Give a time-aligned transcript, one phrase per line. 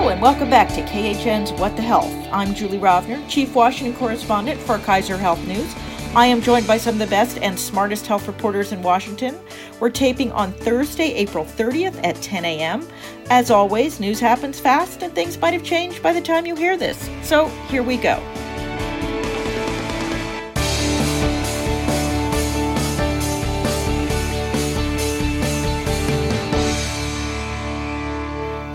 [0.00, 2.10] Hello and welcome back to KHN's What the Health.
[2.32, 5.74] I'm Julie Rovner, Chief Washington Correspondent for Kaiser Health News.
[6.16, 9.38] I am joined by some of the best and smartest health reporters in Washington.
[9.78, 12.88] We're taping on Thursday, April 30th at 10 a.m.
[13.28, 16.78] As always, news happens fast and things might have changed by the time you hear
[16.78, 17.10] this.
[17.22, 18.22] So here we go.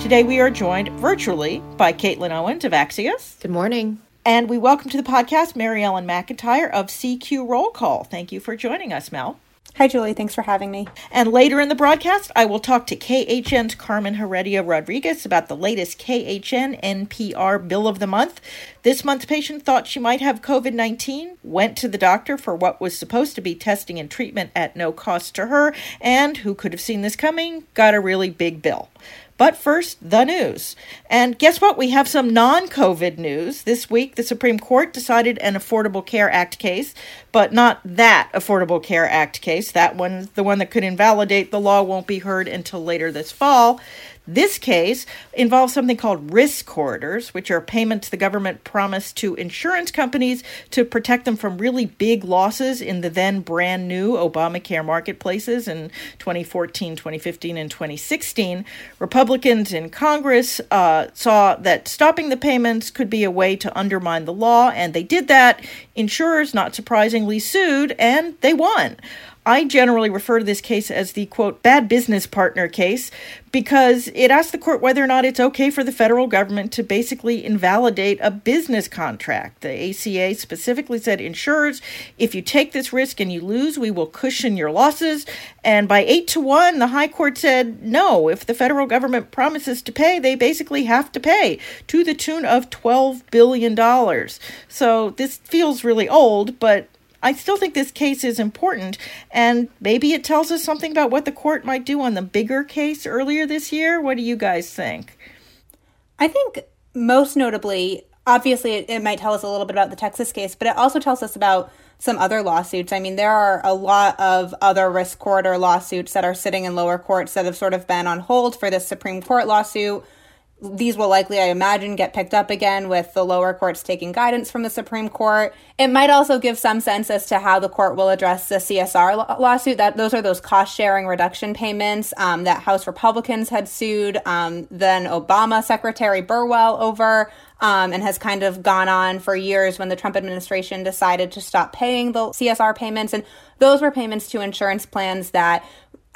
[0.06, 3.42] Today we are joined virtually by Caitlin Owens of Axios.
[3.42, 4.00] Good morning.
[4.24, 8.04] And we welcome to the podcast Mary Ellen McIntyre of CQ Roll Call.
[8.04, 9.40] Thank you for joining us, Mel.
[9.78, 10.14] Hi, Julie.
[10.14, 10.88] Thanks for having me.
[11.12, 15.58] And later in the broadcast, I will talk to KHN's Carmen Heredia Rodriguez about the
[15.58, 18.40] latest KHN NPR Bill of the Month.
[18.84, 22.80] This month's patient thought she might have COVID 19, went to the doctor for what
[22.80, 26.72] was supposed to be testing and treatment at no cost to her, and who could
[26.72, 28.90] have seen this coming, got a really big bill.
[29.38, 30.78] But first, the news.
[31.10, 31.78] And guess what?
[31.78, 33.64] We have some non COVID news.
[33.64, 36.94] This week, the Supreme Court decided an Affordable Care Act case,
[37.34, 39.74] but not that Affordable Care Act case.
[39.74, 43.32] That one, the one that could invalidate the law, won't be heard until later this
[43.32, 43.82] fall.
[44.28, 49.92] This case involves something called risk corridors, which are payments the government promised to insurance
[49.92, 55.68] companies to protect them from really big losses in the then brand new Obamacare marketplaces
[55.68, 58.66] in 2014, 2015, and 2016.
[58.98, 64.26] Republicans in Congress uh, saw that stopping the payments could be a way to undermine
[64.26, 65.64] the law, and they did that.
[65.96, 68.98] Insurers, not surprisingly, sued, and they won.
[69.46, 73.12] I generally refer to this case as the quote bad business partner case
[73.52, 76.84] because it asks the court whether or not it's okay for the federal government to
[76.84, 79.62] basically invalidate a business contract.
[79.62, 81.80] The ACA specifically said insurers,
[82.18, 85.28] if you take this risk and you lose, we will cushion your losses.
[85.64, 89.82] And by eight to one, the high court said no, if the federal government promises
[89.84, 93.78] to pay, they basically have to pay to the tune of $12 billion.
[94.68, 96.90] So this feels really old, but
[97.26, 99.00] I still think this case is important,
[99.32, 102.64] and maybe it tells us something about what the court might do on the bigger
[102.64, 104.00] case earlier this year.
[104.00, 105.18] What do you guys think?
[106.20, 106.60] I think
[106.94, 110.54] most notably, obviously, it, it might tell us a little bit about the Texas case,
[110.54, 112.94] but it also tells us about some other lawsuits.
[112.94, 116.76] I mean, there are a lot of other risk corridor lawsuits that are sitting in
[116.76, 120.06] lower courts that have sort of been on hold for this Supreme Court lawsuit
[120.74, 124.50] these will likely, I imagine, get picked up again with the lower courts taking guidance
[124.52, 125.54] from the Supreme Court.
[125.78, 129.40] It might also give some sense as to how the court will address the CSR
[129.40, 129.78] lawsuit.
[129.78, 134.68] That those are those cost sharing reduction payments um, that House Republicans had sued um,
[134.72, 137.32] then Obama Secretary Burwell over.
[137.62, 141.42] Um, and has kind of gone on for years when the Trump administration decided to
[141.42, 143.14] stop paying the CSR payments.
[143.14, 143.24] And
[143.60, 145.64] those were payments to insurance plans that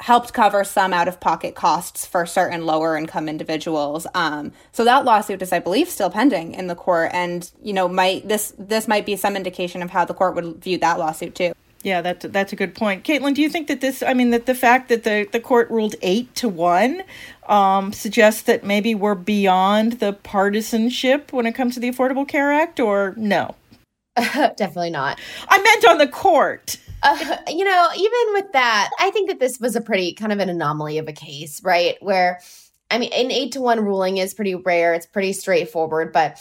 [0.00, 4.06] helped cover some out of pocket costs for certain lower income individuals.
[4.14, 7.88] Um, so that lawsuit is, I believe, still pending in the court, and you know,
[7.88, 11.34] might this this might be some indication of how the court would view that lawsuit
[11.34, 11.52] too.
[11.82, 13.34] Yeah, that's that's a good point, Caitlin.
[13.34, 14.02] Do you think that this?
[14.02, 17.02] I mean, that the fact that the the court ruled eight to one
[17.48, 22.52] um, suggests that maybe we're beyond the partisanship when it comes to the Affordable Care
[22.52, 23.54] Act, or no?
[24.16, 25.18] Definitely not.
[25.48, 26.76] I meant on the court.
[27.02, 30.38] Uh, you know, even with that, I think that this was a pretty kind of
[30.38, 31.96] an anomaly of a case, right?
[32.00, 32.40] Where,
[32.90, 34.94] I mean, an eight to one ruling is pretty rare.
[34.94, 36.38] It's pretty straightforward, but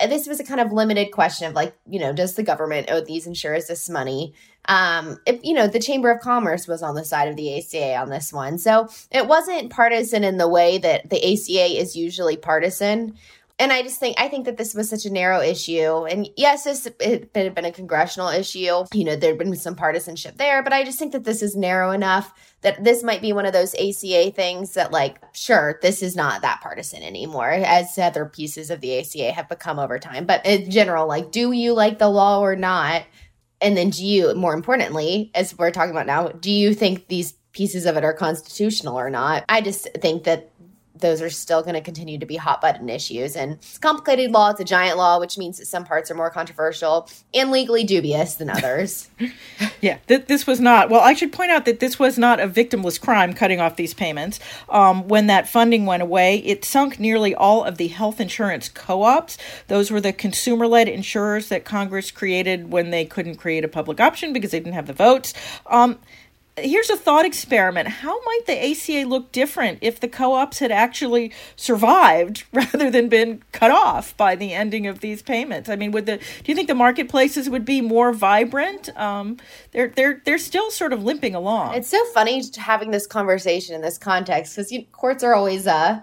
[0.00, 3.00] this was a kind of limited question of like, you know, does the government owe
[3.00, 4.34] these insurers this money?
[4.68, 7.96] Um, if, you know, the Chamber of Commerce was on the side of the ACA
[7.96, 8.58] on this one.
[8.58, 13.16] So it wasn't partisan in the way that the ACA is usually partisan
[13.58, 16.06] and I just think I think that this was such a narrow issue.
[16.06, 18.84] And yes, this it had been a congressional issue.
[18.92, 21.90] You know, there'd been some partisanship there, but I just think that this is narrow
[21.90, 22.32] enough
[22.62, 26.42] that this might be one of those ACA things that, like, sure, this is not
[26.42, 30.26] that partisan anymore, as other pieces of the ACA have become over time.
[30.26, 33.04] But in general, like, do you like the law or not?
[33.60, 37.32] And then do you, more importantly, as we're talking about now, do you think these
[37.52, 39.44] pieces of it are constitutional or not?
[39.48, 40.50] I just think that
[41.00, 43.36] those are still going to continue to be hot button issues.
[43.36, 44.50] And it's complicated law.
[44.50, 48.34] It's a giant law, which means that some parts are more controversial and legally dubious
[48.36, 49.08] than others.
[49.80, 50.90] yeah, th- this was not.
[50.90, 53.94] Well, I should point out that this was not a victimless crime cutting off these
[53.94, 54.40] payments.
[54.68, 59.02] Um, when that funding went away, it sunk nearly all of the health insurance co
[59.02, 59.38] ops.
[59.68, 64.00] Those were the consumer led insurers that Congress created when they couldn't create a public
[64.00, 65.34] option because they didn't have the votes.
[65.66, 65.98] Um,
[66.62, 67.88] here's a thought experiment.
[67.88, 73.08] How might the ACA look different if the co ops had actually survived rather than
[73.08, 75.68] been cut off by the ending of these payments?
[75.68, 78.96] I mean, would the do you think the marketplaces would be more vibrant?
[78.98, 79.38] Um,
[79.72, 81.74] they're they're they're still sort of limping along.
[81.74, 86.00] It's so funny having this conversation in this context because courts are always uh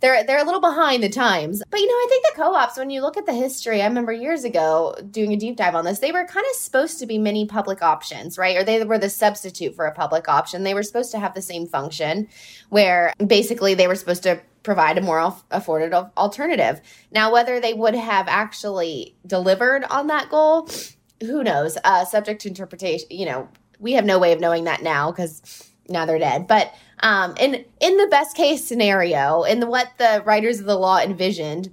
[0.00, 1.62] they're they're a little behind the times.
[1.70, 4.12] But you know, I think the co-ops when you look at the history, I remember
[4.12, 7.18] years ago doing a deep dive on this, they were kind of supposed to be
[7.18, 8.56] mini public options, right?
[8.56, 10.62] Or they were the substitute for a public option.
[10.62, 12.28] They were supposed to have the same function
[12.68, 16.80] where basically they were supposed to provide a more affordable alternative.
[17.10, 20.68] Now whether they would have actually delivered on that goal,
[21.20, 21.78] who knows?
[21.84, 25.70] Uh subject to interpretation, you know, we have no way of knowing that now cuz
[25.88, 26.46] now they're dead.
[26.46, 30.76] But um, in in the best case scenario, in the, what the writers of the
[30.76, 31.70] law envisioned,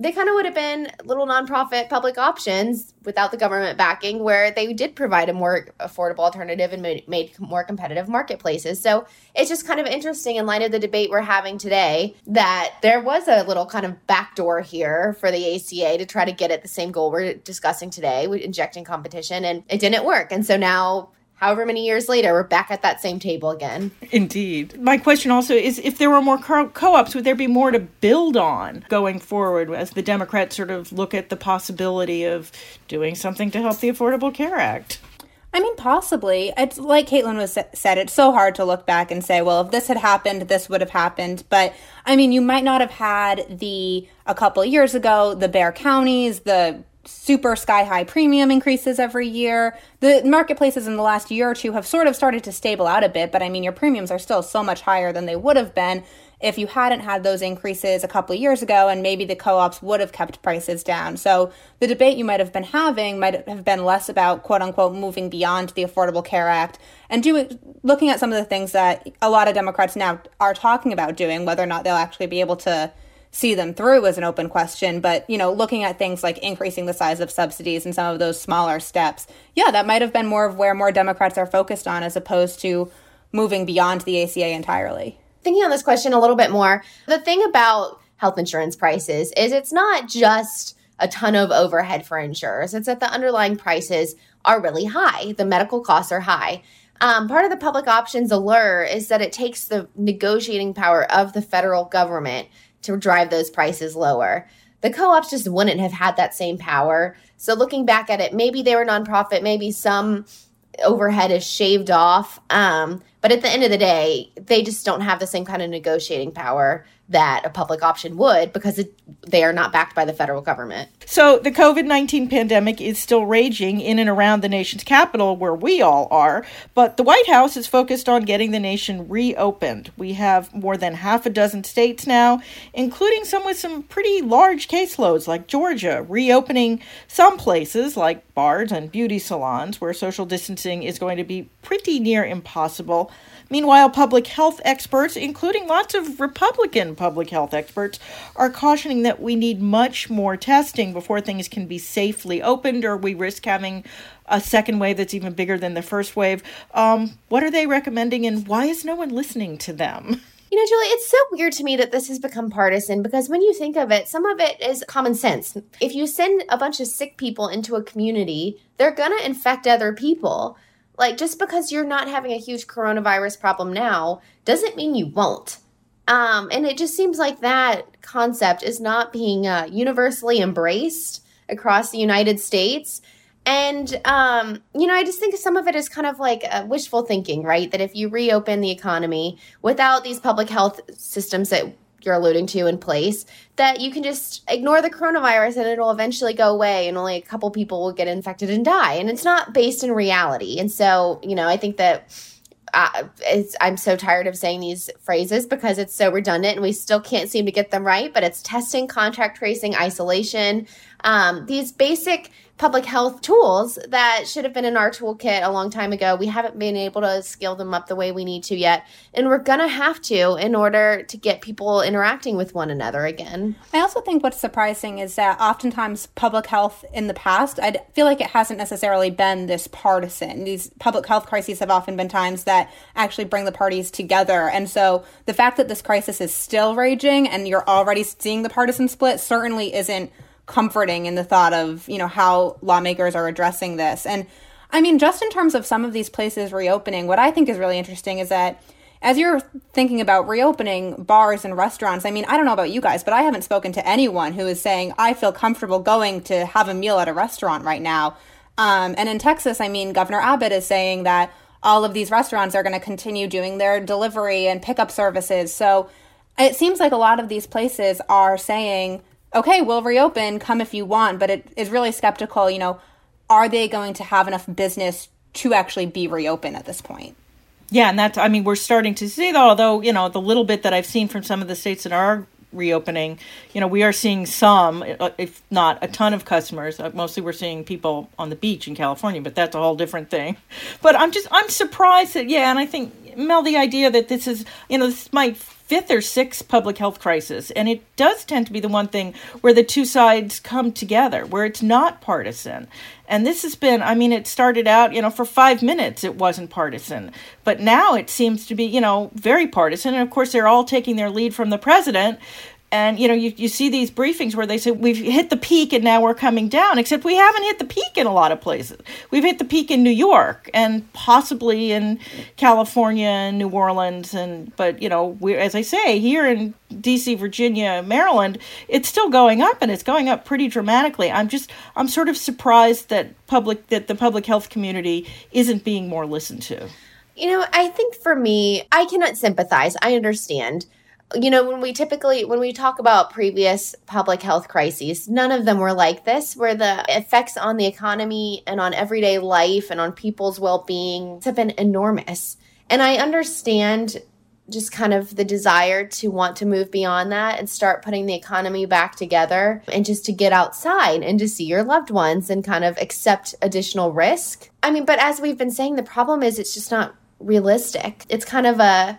[0.00, 4.50] they kind of would have been little nonprofit public options without the government backing, where
[4.50, 8.80] they did provide a more affordable alternative and made, made more competitive marketplaces.
[8.80, 12.76] So it's just kind of interesting in light of the debate we're having today that
[12.80, 16.50] there was a little kind of backdoor here for the ACA to try to get
[16.50, 20.32] at the same goal we're discussing today, injecting competition, and it didn't work.
[20.32, 23.90] And so now however many years later, we're back at that same table again.
[24.12, 24.80] Indeed.
[24.80, 27.80] My question also is if there were more co ops, would there be more to
[27.80, 32.52] build on going forward as the Democrats sort of look at the possibility of
[32.86, 35.00] doing something to help the Affordable Care Act?
[35.52, 36.52] I mean, possibly.
[36.56, 37.98] It's like Caitlin was said.
[37.98, 40.80] It's so hard to look back and say, well, if this had happened, this would
[40.80, 41.42] have happened.
[41.48, 41.74] But
[42.06, 46.40] I mean, you might not have had the a couple years ago the bare counties,
[46.40, 49.76] the super sky high premium increases every year.
[50.00, 53.04] The marketplaces in the last year or two have sort of started to stable out
[53.04, 55.56] a bit, but I mean, your premiums are still so much higher than they would
[55.56, 56.04] have been
[56.40, 59.82] if you hadn't had those increases a couple of years ago and maybe the co-ops
[59.82, 61.16] would have kept prices down.
[61.16, 64.94] So the debate you might have been having might have been less about quote unquote
[64.94, 66.78] moving beyond the Affordable Care Act
[67.10, 70.54] and doing looking at some of the things that a lot of Democrats now are
[70.54, 72.90] talking about doing, whether or not they'll actually be able to
[73.30, 75.00] see them through is an open question.
[75.00, 78.18] But, you know, looking at things like increasing the size of subsidies and some of
[78.18, 81.86] those smaller steps, yeah, that might have been more of where more Democrats are focused
[81.86, 82.90] on as opposed to
[83.32, 85.18] moving beyond the ACA entirely.
[85.42, 89.52] Thinking on this question a little bit more, the thing about health insurance prices is
[89.52, 94.60] it's not just a ton of overhead for insurers, it's that the underlying prices are
[94.60, 95.32] really high.
[95.32, 96.62] The medical costs are high.
[97.00, 101.32] Um, part of the public options allure is that it takes the negotiating power of
[101.32, 102.48] the federal government
[102.82, 104.48] to drive those prices lower.
[104.80, 107.16] The co ops just wouldn't have had that same power.
[107.36, 110.24] So, looking back at it, maybe they were nonprofit, maybe some
[110.82, 112.40] overhead is shaved off.
[112.50, 115.62] Um, but at the end of the day, they just don't have the same kind
[115.62, 118.94] of negotiating power that a public option would because it,
[119.28, 120.88] they are not backed by the federal government.
[121.06, 125.54] So the COVID 19 pandemic is still raging in and around the nation's capital where
[125.54, 129.90] we all are, but the White House is focused on getting the nation reopened.
[129.96, 132.40] We have more than half a dozen states now,
[132.72, 138.92] including some with some pretty large caseloads like Georgia, reopening some places like bars and
[138.92, 143.10] beauty salons where social distancing is going to be pretty near impossible.
[143.50, 147.98] Meanwhile, public health experts, including lots of Republican public health experts,
[148.36, 152.96] are cautioning that we need much more testing before things can be safely opened or
[152.96, 153.84] we risk having
[154.26, 156.44] a second wave that's even bigger than the first wave.
[156.74, 160.22] Um, what are they recommending and why is no one listening to them?
[160.52, 163.40] You know, Julie, it's so weird to me that this has become partisan because when
[163.40, 165.56] you think of it, some of it is common sense.
[165.80, 169.68] If you send a bunch of sick people into a community, they're going to infect
[169.68, 170.56] other people.
[171.00, 175.56] Like, just because you're not having a huge coronavirus problem now doesn't mean you won't.
[176.06, 181.90] Um, and it just seems like that concept is not being uh, universally embraced across
[181.90, 183.00] the United States.
[183.46, 186.66] And, um, you know, I just think some of it is kind of like uh,
[186.68, 187.70] wishful thinking, right?
[187.70, 191.64] That if you reopen the economy without these public health systems that
[192.04, 193.26] you're alluding to in place
[193.56, 197.20] that you can just ignore the coronavirus and it'll eventually go away and only a
[197.20, 201.20] couple people will get infected and die and it's not based in reality and so
[201.22, 202.08] you know i think that
[202.72, 203.04] uh,
[203.60, 207.28] I'm so tired of saying these phrases because it's so redundant and we still can't
[207.28, 208.12] seem to get them right.
[208.12, 210.66] But it's testing, contact tracing, isolation,
[211.04, 212.30] um, these basic
[212.60, 216.14] public health tools that should have been in our toolkit a long time ago.
[216.14, 218.86] We haven't been able to scale them up the way we need to yet.
[219.14, 223.06] And we're going to have to in order to get people interacting with one another
[223.06, 223.56] again.
[223.72, 228.04] I also think what's surprising is that oftentimes public health in the past, I feel
[228.04, 230.44] like it hasn't necessarily been this partisan.
[230.44, 234.50] These public health crises have often been times that actually bring the parties together.
[234.50, 238.50] And so the fact that this crisis is still raging and you're already seeing the
[238.50, 240.12] partisan split certainly isn't
[240.50, 244.04] comforting in the thought of, you know, how lawmakers are addressing this.
[244.04, 244.26] And
[244.70, 247.56] I mean, just in terms of some of these places reopening, what I think is
[247.56, 248.62] really interesting is that
[249.02, 249.40] as you're
[249.72, 253.14] thinking about reopening bars and restaurants, I mean, I don't know about you guys, but
[253.14, 256.74] I haven't spoken to anyone who is saying, I feel comfortable going to have a
[256.74, 258.16] meal at a restaurant right now.
[258.58, 262.54] Um, and in Texas, I mean, Governor Abbott is saying that all of these restaurants
[262.54, 265.54] are going to continue doing their delivery and pickup services.
[265.54, 265.88] So
[266.38, 269.02] it seems like a lot of these places are saying,
[269.34, 272.80] okay, we'll reopen, come if you want, but it is really skeptical, you know,
[273.28, 277.16] are they going to have enough business to actually be reopened at this point?
[277.70, 280.42] Yeah, and that's, I mean, we're starting to see that, although, you know, the little
[280.44, 283.20] bit that I've seen from some of the states that are reopening,
[283.52, 284.82] you know, we are seeing some,
[285.18, 286.80] if not a ton of customers.
[286.80, 290.10] Uh, mostly we're seeing people on the beach in California, but that's a whole different
[290.10, 290.36] thing.
[290.82, 294.26] But I'm just, I'm surprised that, yeah, and I think, Mel, the idea that this
[294.26, 295.36] is, you know, this might
[295.70, 297.52] fifth or sixth public health crisis.
[297.52, 301.24] And it does tend to be the one thing where the two sides come together,
[301.24, 302.66] where it's not partisan.
[303.06, 306.16] And this has been, I mean, it started out, you know, for five minutes it
[306.16, 307.12] wasn't partisan.
[307.44, 309.94] But now it seems to be, you know, very partisan.
[309.94, 312.18] And of course, they're all taking their lead from the president,
[312.72, 315.72] and you know you, you see these briefings where they say we've hit the peak
[315.72, 318.40] and now we're coming down except we haven't hit the peak in a lot of
[318.40, 318.78] places.
[319.10, 321.98] We've hit the peak in new york and possibly in
[322.36, 327.18] california and new orleans and but you know we as i say here in dc
[327.18, 331.10] virginia maryland it's still going up and it's going up pretty dramatically.
[331.10, 335.88] I'm just i'm sort of surprised that public that the public health community isn't being
[335.88, 336.68] more listened to.
[337.16, 339.76] You know i think for me i cannot sympathize.
[339.82, 340.66] I understand
[341.14, 345.44] you know, when we typically when we talk about previous public health crises, none of
[345.44, 349.80] them were like this, where the effects on the economy and on everyday life and
[349.80, 352.36] on people's well-being have been enormous.
[352.68, 354.02] And I understand
[354.48, 358.14] just kind of the desire to want to move beyond that and start putting the
[358.14, 362.44] economy back together and just to get outside and to see your loved ones and
[362.44, 364.50] kind of accept additional risk.
[364.62, 368.04] I mean, but as we've been saying, the problem is it's just not realistic.
[368.08, 368.98] It's kind of a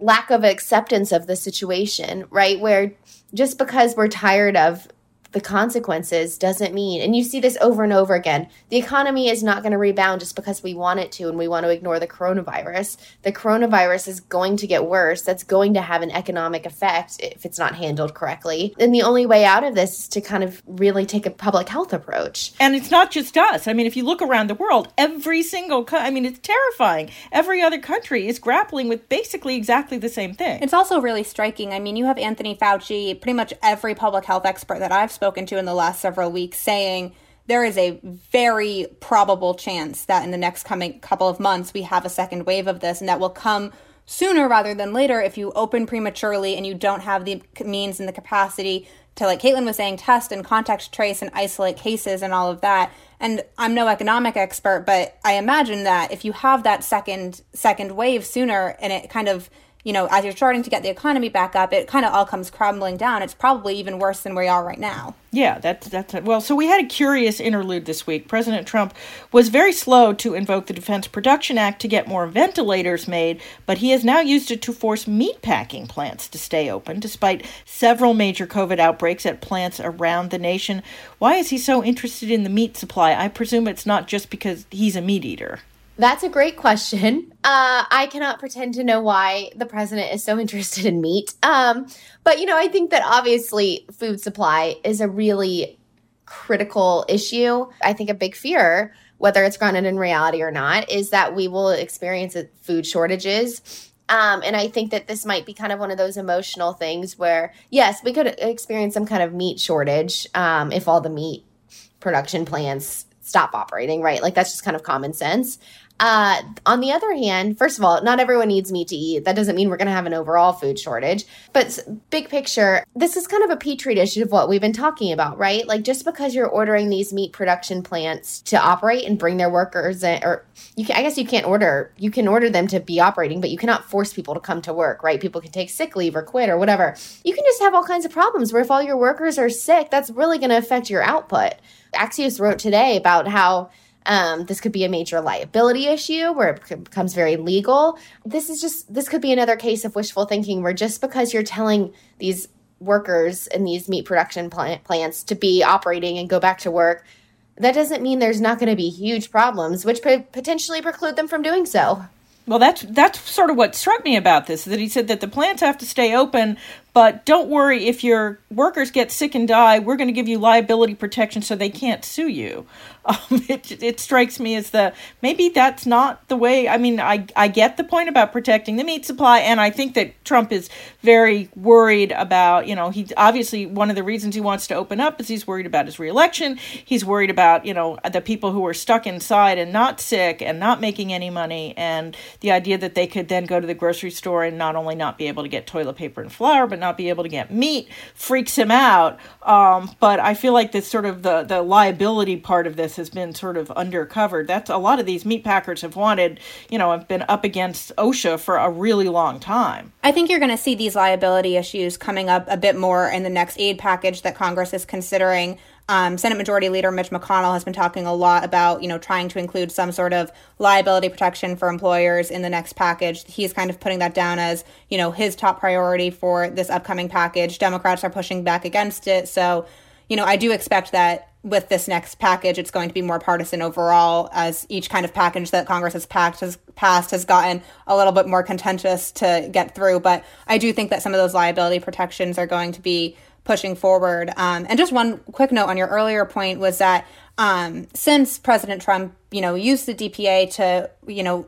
[0.00, 2.58] lack of acceptance of the situation, right?
[2.58, 2.92] Where
[3.34, 4.88] just because we're tired of
[5.32, 9.42] the consequences doesn't mean, and you see this over and over again, the economy is
[9.42, 12.00] not going to rebound just because we want it to and we want to ignore
[12.00, 12.96] the coronavirus.
[13.22, 15.22] The coronavirus is going to get worse.
[15.22, 18.74] That's going to have an economic effect if it's not handled correctly.
[18.78, 21.68] And the only way out of this is to kind of really take a public
[21.68, 22.52] health approach.
[22.58, 23.68] And it's not just us.
[23.68, 27.10] I mean, if you look around the world, every single, co- I mean, it's terrifying.
[27.30, 30.62] Every other country is grappling with basically exactly the same thing.
[30.62, 31.72] It's also really striking.
[31.72, 35.44] I mean, you have Anthony Fauci, pretty much every public health expert that I've spoken
[35.44, 37.12] to in the last several weeks saying
[37.46, 38.00] there is a
[38.32, 42.46] very probable chance that in the next coming couple of months we have a second
[42.46, 43.70] wave of this and that will come
[44.06, 48.08] sooner rather than later if you open prematurely and you don't have the means and
[48.08, 52.32] the capacity to like Caitlin was saying test and contact trace and isolate cases and
[52.32, 52.90] all of that.
[53.18, 57.92] And I'm no economic expert but I imagine that if you have that second second
[57.92, 59.50] wave sooner and it kind of
[59.84, 62.26] you know, as you're starting to get the economy back up, it kind of all
[62.26, 63.22] comes crumbling down.
[63.22, 65.14] It's probably even worse than we are right now.
[65.32, 66.40] Yeah, that's that's well.
[66.40, 68.26] So we had a curious interlude this week.
[68.26, 68.92] President Trump
[69.30, 73.78] was very slow to invoke the Defense Production Act to get more ventilators made, but
[73.78, 78.46] he has now used it to force meatpacking plants to stay open, despite several major
[78.46, 80.82] COVID outbreaks at plants around the nation.
[81.18, 83.14] Why is he so interested in the meat supply?
[83.14, 85.60] I presume it's not just because he's a meat eater.
[86.00, 87.30] That's a great question.
[87.44, 91.34] Uh, I cannot pretend to know why the president is so interested in meat.
[91.42, 91.88] Um,
[92.24, 95.78] but, you know, I think that obviously food supply is a really
[96.24, 97.66] critical issue.
[97.82, 101.48] I think a big fear, whether it's grounded in reality or not, is that we
[101.48, 103.90] will experience food shortages.
[104.08, 107.18] Um, and I think that this might be kind of one of those emotional things
[107.18, 111.44] where, yes, we could experience some kind of meat shortage um, if all the meat
[112.00, 114.22] production plants stop operating, right?
[114.22, 115.58] Like that's just kind of common sense.
[116.00, 119.26] Uh, on the other hand, first of all, not everyone needs meat to eat.
[119.26, 121.26] That doesn't mean we're going to have an overall food shortage.
[121.52, 121.78] But
[122.08, 125.36] big picture, this is kind of a petri dish of what we've been talking about,
[125.36, 125.66] right?
[125.68, 130.02] Like just because you're ordering these meat production plants to operate and bring their workers
[130.02, 132.98] in, or you can, I guess you can't order, you can order them to be
[132.98, 135.20] operating, but you cannot force people to come to work, right?
[135.20, 136.96] People can take sick leave or quit or whatever.
[137.24, 139.90] You can just have all kinds of problems where if all your workers are sick,
[139.90, 141.56] that's really going to affect your output.
[141.94, 143.68] Axios wrote today about how
[144.06, 147.98] um, this could be a major liability issue where it becomes very legal.
[148.24, 151.42] This is just, this could be another case of wishful thinking where just because you're
[151.42, 152.48] telling these
[152.80, 157.04] workers in these meat production plant, plants to be operating and go back to work,
[157.56, 161.28] that doesn't mean there's not going to be huge problems, which could potentially preclude them
[161.28, 162.04] from doing so.
[162.46, 165.28] Well, that's that's sort of what struck me about this that he said that the
[165.28, 166.56] plants have to stay open,
[166.92, 170.38] but don't worry if your workers get sick and die, we're going to give you
[170.38, 172.66] liability protection so they can't sue you.
[173.02, 174.92] Um, it, it strikes me as the
[175.22, 176.68] maybe that's not the way.
[176.68, 179.94] I mean, I, I get the point about protecting the meat supply, and I think
[179.94, 180.68] that Trump is
[181.00, 185.00] very worried about, you know, he obviously one of the reasons he wants to open
[185.00, 186.56] up is he's worried about his reelection.
[186.56, 190.60] He's worried about, you know, the people who are stuck inside and not sick and
[190.60, 194.10] not making any money, and the idea that they could then go to the grocery
[194.10, 196.96] store and not only not be able to get toilet paper and flour, but not
[196.96, 199.18] be able to get meat freaks him out.
[199.42, 203.10] Um, but I feel like this sort of the, the liability part of this has
[203.10, 204.46] been sort of undercovered.
[204.46, 207.94] That's a lot of these meat packers have wanted, you know, have been up against
[207.96, 209.92] OSHA for a really long time.
[210.02, 213.22] I think you're going to see these liability issues coming up a bit more in
[213.22, 215.58] the next aid package that Congress is considering.
[215.90, 219.28] Um, Senate Majority Leader Mitch McConnell has been talking a lot about, you know, trying
[219.30, 220.30] to include some sort of
[220.60, 223.24] liability protection for employers in the next package.
[223.26, 227.08] He's kind of putting that down as, you know, his top priority for this upcoming
[227.08, 227.58] package.
[227.58, 229.26] Democrats are pushing back against it.
[229.26, 229.66] So,
[230.08, 233.18] you know, I do expect that with this next package, it's going to be more
[233.18, 237.62] partisan overall, as each kind of package that Congress has packed has passed has gotten
[237.88, 239.98] a little bit more contentious to get through.
[239.98, 243.74] But I do think that some of those liability protections are going to be pushing
[243.74, 244.30] forward.
[244.36, 247.06] Um, and just one quick note on your earlier point was that
[247.38, 251.46] um, since President Trump, you know, used the DPA to, you know,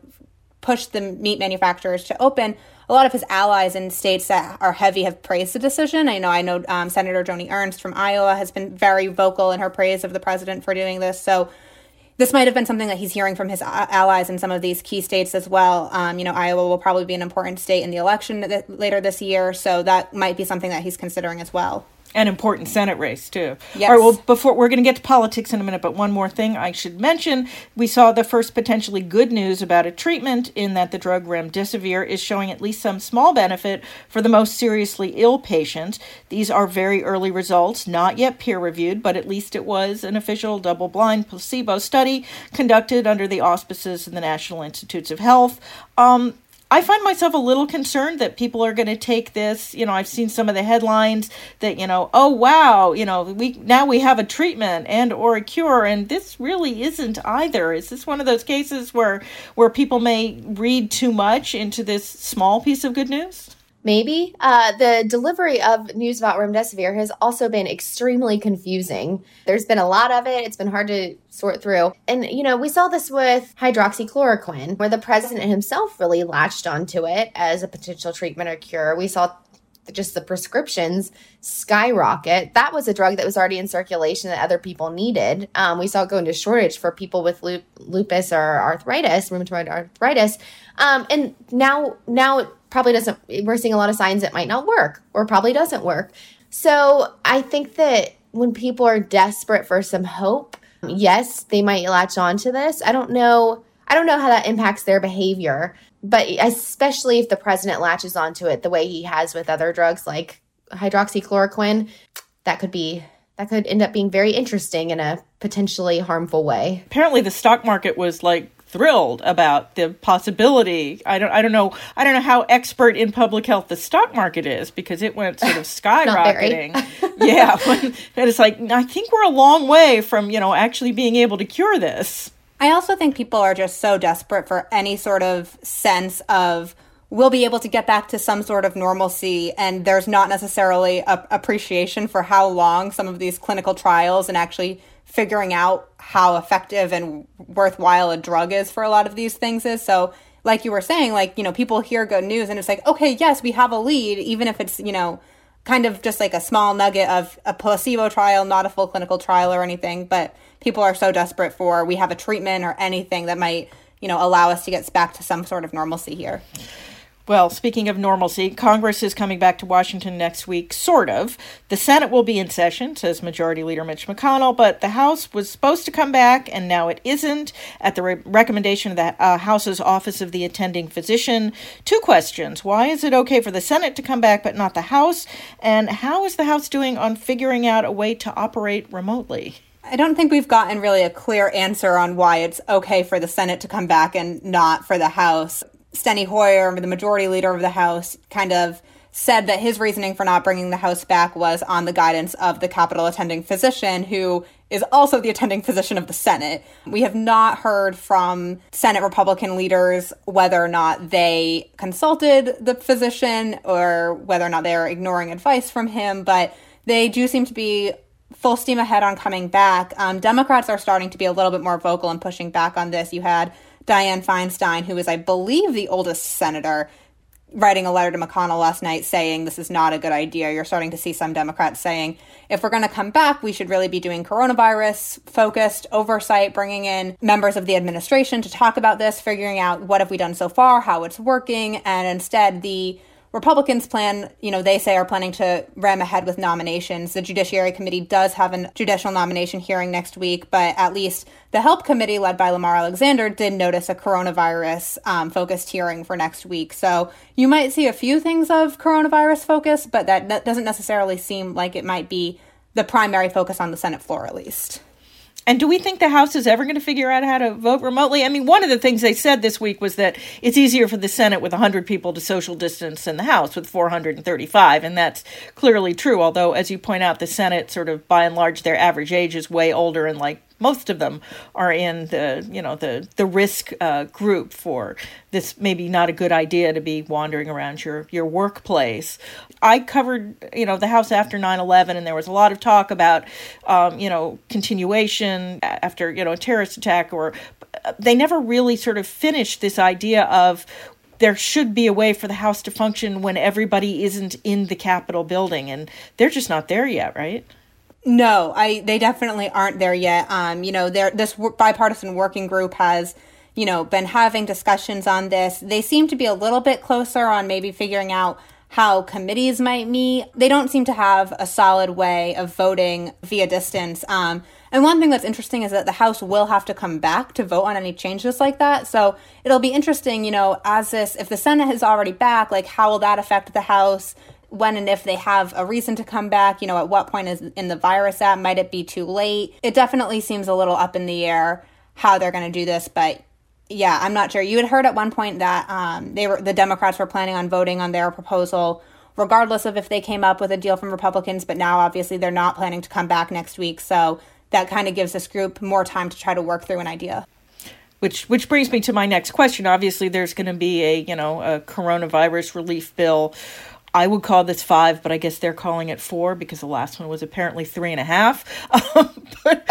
[0.60, 2.56] push the meat manufacturers to open,
[2.88, 6.08] a lot of his allies in states that are heavy have praised the decision.
[6.08, 9.60] I know, I know um, Senator Joni Ernst from Iowa has been very vocal in
[9.60, 11.20] her praise of the president for doing this.
[11.20, 11.48] So
[12.22, 14.80] this might have been something that he's hearing from his allies in some of these
[14.80, 15.88] key states as well.
[15.90, 19.00] Um, you know, Iowa will probably be an important state in the election th- later
[19.00, 22.98] this year, so that might be something that he's considering as well an important Senate
[22.98, 23.56] race too.
[23.74, 23.88] Yes.
[23.88, 24.04] All right.
[24.04, 26.56] Well, before we're going to get to politics in a minute, but one more thing
[26.56, 30.90] I should mention: we saw the first potentially good news about a treatment in that
[30.90, 35.38] the drug remdesivir is showing at least some small benefit for the most seriously ill
[35.38, 35.98] patients.
[36.28, 40.16] These are very early results, not yet peer reviewed, but at least it was an
[40.16, 45.60] official double-blind placebo study conducted under the auspices of the National Institutes of Health.
[45.96, 46.34] Um,
[46.72, 49.74] I find myself a little concerned that people are going to take this.
[49.74, 53.24] You know, I've seen some of the headlines that you know, oh wow, you know,
[53.24, 57.74] we now we have a treatment and or a cure, and this really isn't either.
[57.74, 59.22] Is this one of those cases where
[59.54, 63.51] where people may read too much into this small piece of good news?
[63.84, 64.34] Maybe.
[64.38, 69.24] Uh, the delivery of news about remdesivir has also been extremely confusing.
[69.44, 70.44] There's been a lot of it.
[70.44, 71.92] It's been hard to sort through.
[72.06, 77.06] And, you know, we saw this with hydroxychloroquine, where the president himself really latched onto
[77.08, 78.94] it as a potential treatment or cure.
[78.94, 79.34] We saw
[79.90, 82.54] just the prescriptions skyrocket.
[82.54, 85.48] That was a drug that was already in circulation that other people needed.
[85.54, 90.38] Um, we saw it go into shortage for people with lupus or arthritis, rheumatoid arthritis.
[90.78, 93.18] Um, and now, now it probably doesn't.
[93.42, 96.12] We're seeing a lot of signs it might not work or probably doesn't work.
[96.50, 102.16] So I think that when people are desperate for some hope, yes, they might latch
[102.16, 102.82] on to this.
[102.84, 103.64] I don't know.
[103.88, 108.46] I don't know how that impacts their behavior but especially if the president latches onto
[108.46, 110.40] it the way he has with other drugs like
[110.72, 111.88] hydroxychloroquine,
[112.44, 113.04] that could be
[113.36, 116.82] that could end up being very interesting in a potentially harmful way.
[116.86, 121.02] Apparently the stock market was like thrilled about the possibility.
[121.06, 124.14] I don't I don't know I don't know how expert in public health the stock
[124.14, 126.74] market is because it went sort of skyrocketing.
[127.18, 127.56] yeah,
[128.16, 131.38] and it's like I think we're a long way from, you know, actually being able
[131.38, 132.32] to cure this.
[132.62, 136.76] I also think people are just so desperate for any sort of sense of
[137.10, 141.00] we'll be able to get back to some sort of normalcy and there's not necessarily
[141.00, 146.36] a appreciation for how long some of these clinical trials and actually figuring out how
[146.36, 149.82] effective and worthwhile a drug is for a lot of these things is.
[149.82, 152.86] So like you were saying like you know people hear good news and it's like
[152.86, 155.18] okay yes we have a lead even if it's you know
[155.64, 159.18] kind of just like a small nugget of a placebo trial not a full clinical
[159.18, 163.26] trial or anything but people are so desperate for we have a treatment or anything
[163.26, 163.68] that might
[164.00, 166.42] you know allow us to get back to some sort of normalcy here
[167.28, 171.38] well, speaking of normalcy, Congress is coming back to Washington next week, sort of.
[171.68, 175.48] The Senate will be in session, says Majority Leader Mitch McConnell, but the House was
[175.48, 179.38] supposed to come back, and now it isn't, at the re- recommendation of the uh,
[179.38, 181.52] House's Office of the Attending Physician.
[181.84, 182.64] Two questions.
[182.64, 185.24] Why is it okay for the Senate to come back, but not the House?
[185.60, 189.58] And how is the House doing on figuring out a way to operate remotely?
[189.92, 193.28] I don't think we've gotten really a clear answer on why it's okay for the
[193.28, 195.62] Senate to come back and not for the House.
[195.92, 200.24] Steny Hoyer, the majority leader of the House, kind of said that his reasoning for
[200.24, 204.46] not bringing the House back was on the guidance of the Capitol attending physician, who
[204.70, 206.64] is also the attending physician of the Senate.
[206.86, 213.58] We have not heard from Senate Republican leaders whether or not they consulted the physician
[213.62, 217.92] or whether or not they're ignoring advice from him, but they do seem to be
[218.34, 219.92] full steam ahead on coming back.
[219.96, 222.90] Um, Democrats are starting to be a little bit more vocal and pushing back on
[222.90, 223.12] this.
[223.12, 223.52] You had
[223.86, 226.90] Dianne Feinstein, who is, I believe, the oldest senator,
[227.54, 230.52] writing a letter to McConnell last night saying this is not a good idea.
[230.52, 232.16] You're starting to see some Democrats saying
[232.48, 236.84] if we're going to come back, we should really be doing coronavirus focused oversight, bringing
[236.86, 240.34] in members of the administration to talk about this, figuring out what have we done
[240.34, 242.98] so far, how it's working, and instead the
[243.32, 247.14] Republicans plan, you know, they say are planning to ram ahead with nominations.
[247.14, 251.62] The Judiciary Committee does have a judicial nomination hearing next week, but at least the
[251.62, 256.44] Help Committee, led by Lamar Alexander, did notice a coronavirus um, focused hearing for next
[256.44, 256.74] week.
[256.74, 261.54] So you might see a few things of coronavirus focus, but that doesn't necessarily seem
[261.54, 262.38] like it might be
[262.74, 264.82] the primary focus on the Senate floor, at least.
[265.46, 267.82] And do we think the House is ever going to figure out how to vote
[267.82, 268.24] remotely?
[268.24, 270.96] I mean, one of the things they said this week was that it's easier for
[270.96, 274.84] the Senate with 100 people to social distance than the House with 435.
[274.84, 275.24] And that's
[275.54, 276.22] clearly true.
[276.22, 279.34] Although, as you point out, the Senate, sort of by and large, their average age
[279.34, 281.20] is way older and like most of them
[281.54, 284.96] are in the you know the the risk uh, group for
[285.32, 289.18] this maybe not a good idea to be wandering around your your workplace.
[289.60, 292.90] I covered you know the house after 9-11 and there was a lot of talk
[292.90, 293.24] about
[293.66, 297.32] um, you know continuation after you know a terrorist attack or
[297.98, 300.64] they never really sort of finished this idea of
[301.18, 304.74] there should be a way for the house to function when everybody isn't in the
[304.74, 307.46] capitol building and they're just not there yet right
[308.04, 310.30] no, I they definitely aren't there yet.
[310.30, 313.14] Um, you know, there this bipartisan working group has,
[313.54, 315.58] you know, been having discussions on this.
[315.60, 318.40] They seem to be a little bit closer on maybe figuring out
[318.72, 320.24] how committees might meet.
[320.34, 324.02] They don't seem to have a solid way of voting via distance.
[324.08, 327.34] Um, and one thing that's interesting is that the House will have to come back
[327.34, 328.86] to vote on any changes like that.
[328.86, 332.64] So it'll be interesting, you know, as this, if the Senate is already back, like
[332.64, 334.14] how will that affect the House?
[334.52, 336.60] When and if they have a reason to come back.
[336.60, 338.38] You know, at what point is in the virus at?
[338.38, 339.54] Might it be too late?
[339.62, 342.88] It definitely seems a little up in the air how they're going to do this,
[342.88, 343.22] but
[343.68, 344.42] yeah, I'm not sure.
[344.42, 347.48] You had heard at one point that um, they were the Democrats were planning on
[347.48, 348.82] voting on their proposal
[349.16, 352.30] regardless of if they came up with a deal from Republicans, but now obviously they're
[352.30, 353.78] not planning to come back next week.
[353.78, 356.86] So that kind of gives this group more time to try to work through an
[356.86, 357.26] idea
[358.02, 361.14] which which brings me to my next question obviously there's going to be a you
[361.14, 363.32] know a coronavirus relief bill
[363.94, 366.98] I would call this five, but I guess they're calling it four because the last
[366.98, 368.44] one was apparently three and a half.
[368.96, 369.10] Um,
[369.44, 369.68] but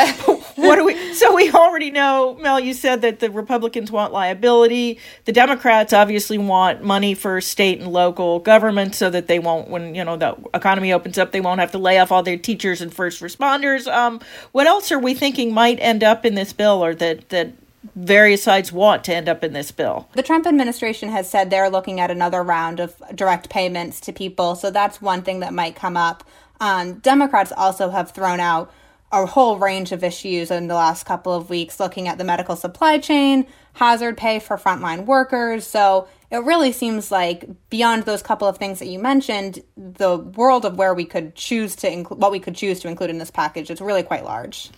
[0.56, 1.14] what do we?
[1.16, 2.60] So we already know, Mel.
[2.60, 5.00] You said that the Republicans want liability.
[5.26, 9.96] The Democrats obviously want money for state and local government, so that they won't, when
[9.96, 12.82] you know the economy opens up, they won't have to lay off all their teachers
[12.82, 13.92] and first responders.
[13.92, 17.54] Um, what else are we thinking might end up in this bill, or that that
[17.96, 20.08] various sides want to end up in this bill.
[20.14, 24.56] The Trump administration has said they're looking at another round of direct payments to people,
[24.56, 26.24] so that's one thing that might come up.
[26.60, 28.72] Um, Democrats also have thrown out
[29.12, 32.56] a whole range of issues in the last couple of weeks, looking at the medical
[32.56, 35.68] supply chain, hazard pay for frontline workers.
[35.68, 40.64] So it really seems like beyond those couple of things that you mentioned, the world
[40.66, 43.32] of where we could choose to include what we could choose to include in this
[43.32, 44.70] package is really quite large.